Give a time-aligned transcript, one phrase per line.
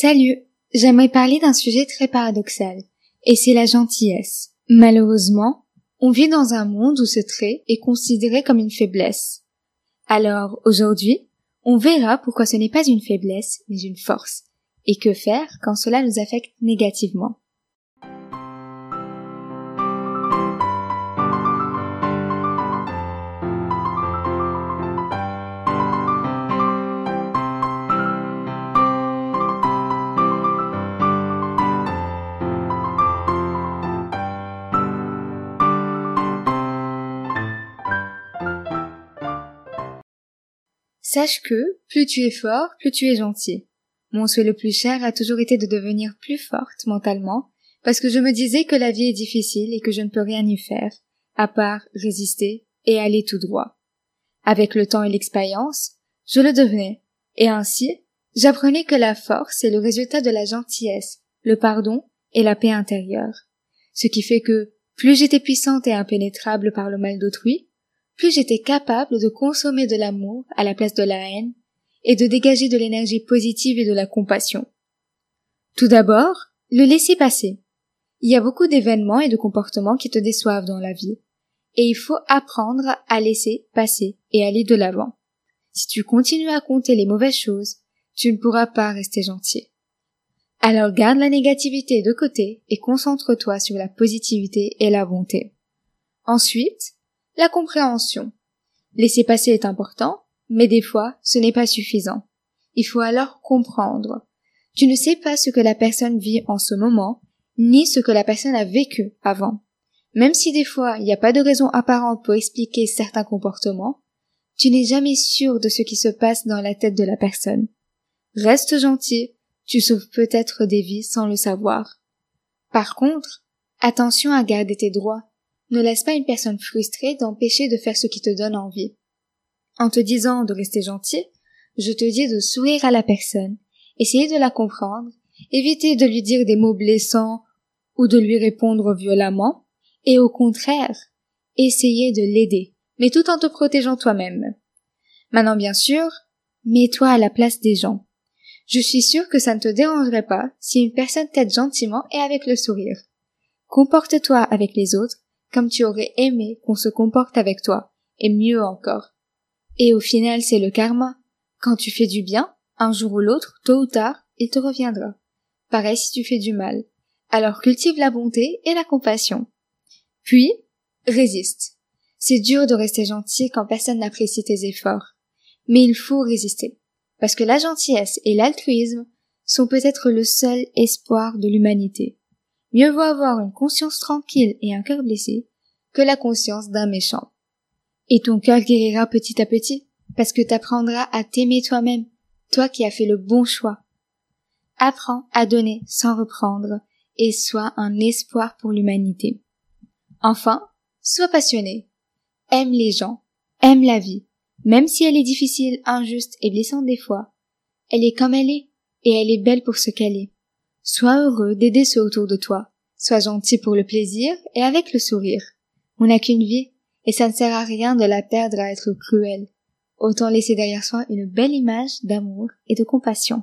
[0.00, 2.84] Salut, j'aimerais parler d'un sujet très paradoxal,
[3.24, 4.50] et c'est la gentillesse.
[4.68, 5.64] Malheureusement,
[5.98, 9.42] on vit dans un monde où ce trait est considéré comme une faiblesse.
[10.06, 11.28] Alors, aujourd'hui,
[11.64, 14.44] on verra pourquoi ce n'est pas une faiblesse, mais une force,
[14.86, 17.40] et que faire quand cela nous affecte négativement.
[41.10, 43.66] Sache que, plus tu es fort, plus tu es gentil.
[44.10, 47.50] Mon souhait le plus cher a toujours été de devenir plus forte mentalement,
[47.82, 50.20] parce que je me disais que la vie est difficile et que je ne peux
[50.20, 50.92] rien y faire,
[51.34, 53.78] à part résister et aller tout droit.
[54.44, 55.92] Avec le temps et l'expérience,
[56.26, 57.00] je le devenais,
[57.36, 58.04] et ainsi,
[58.36, 62.72] j'apprenais que la force est le résultat de la gentillesse, le pardon et la paix
[62.72, 63.46] intérieure.
[63.94, 67.67] Ce qui fait que, plus j'étais puissante et impénétrable par le mal d'autrui,
[68.18, 71.54] plus j'étais capable de consommer de l'amour à la place de la haine
[72.04, 74.66] et de dégager de l'énergie positive et de la compassion.
[75.76, 76.36] Tout d'abord,
[76.70, 77.60] le laisser passer.
[78.20, 81.20] Il y a beaucoup d'événements et de comportements qui te déçoivent dans la vie,
[81.76, 85.16] et il faut apprendre à laisser passer et aller de l'avant.
[85.72, 87.76] Si tu continues à compter les mauvaises choses,
[88.16, 89.70] tu ne pourras pas rester gentil.
[90.58, 95.54] Alors garde la négativité de côté et concentre-toi sur la positivité et la bonté.
[96.24, 96.97] Ensuite,
[97.38, 98.32] la compréhension.
[98.96, 102.26] Laisser passer est important, mais des fois, ce n'est pas suffisant.
[102.74, 104.26] Il faut alors comprendre.
[104.74, 107.22] Tu ne sais pas ce que la personne vit en ce moment,
[107.56, 109.62] ni ce que la personne a vécu avant.
[110.14, 114.00] Même si des fois il n'y a pas de raison apparente pour expliquer certains comportements,
[114.56, 117.68] tu n'es jamais sûr de ce qui se passe dans la tête de la personne.
[118.34, 119.32] Reste gentil,
[119.64, 122.00] tu sauves peut-être des vies sans le savoir.
[122.72, 123.44] Par contre,
[123.80, 125.22] attention à garder tes droits
[125.70, 128.94] ne laisse pas une personne frustrée d'empêcher de faire ce qui te donne envie.
[129.78, 131.24] En te disant de rester gentil,
[131.76, 133.56] je te dis de sourire à la personne,
[133.98, 135.10] essayer de la comprendre,
[135.52, 137.42] éviter de lui dire des mots blessants
[137.96, 139.64] ou de lui répondre violemment,
[140.04, 140.96] et au contraire,
[141.56, 144.54] essayer de l'aider, mais tout en te protégeant toi-même.
[145.30, 146.08] Maintenant, bien sûr,
[146.64, 148.06] mets-toi à la place des gens.
[148.66, 152.18] Je suis sûre que ça ne te dérangerait pas si une personne t'aide gentiment et
[152.18, 152.98] avec le sourire.
[153.66, 155.18] Comporte-toi avec les autres
[155.52, 159.14] comme tu aurais aimé qu'on se comporte avec toi, et mieux encore.
[159.78, 161.16] Et au final, c'est le karma.
[161.60, 165.14] Quand tu fais du bien, un jour ou l'autre, tôt ou tard, il te reviendra.
[165.70, 166.84] Pareil si tu fais du mal.
[167.30, 169.46] Alors cultive la bonté et la compassion.
[170.22, 170.52] Puis,
[171.06, 171.76] résiste.
[172.18, 175.14] C'est dur de rester gentil quand personne n'apprécie tes efforts.
[175.68, 176.78] Mais il faut résister.
[177.20, 179.06] Parce que la gentillesse et l'altruisme
[179.44, 182.18] sont peut-être le seul espoir de l'humanité.
[182.72, 185.48] Mieux vaut avoir une conscience tranquille et un cœur blessé
[185.92, 187.32] que la conscience d'un méchant.
[188.08, 192.06] Et ton cœur guérira petit à petit, parce que t'apprendras à t'aimer toi-même,
[192.52, 193.78] toi qui as fait le bon choix.
[194.76, 196.80] Apprends à donner sans reprendre,
[197.16, 199.42] et sois un espoir pour l'humanité.
[200.20, 200.62] Enfin,
[201.02, 201.88] sois passionné.
[202.50, 203.22] Aime les gens,
[203.60, 204.26] aime la vie,
[204.64, 207.32] même si elle est difficile, injuste et blessante des fois.
[207.90, 208.68] Elle est comme elle est,
[209.04, 210.30] et elle est belle pour ce qu'elle est.
[210.90, 212.70] Sois heureux d'aider ceux autour de toi.
[212.96, 215.42] Sois gentil pour le plaisir et avec le sourire.
[215.98, 216.70] On n'a qu'une vie,
[217.04, 219.48] et ça ne sert à rien de la perdre à être cruel.
[219.98, 223.42] Autant laisser derrière soi une belle image d'amour et de compassion.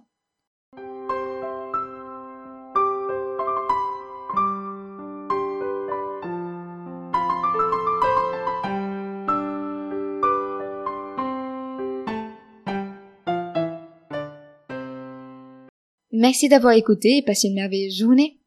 [16.17, 18.37] Merci d'avoir écouté et passé une merveilleuse journée.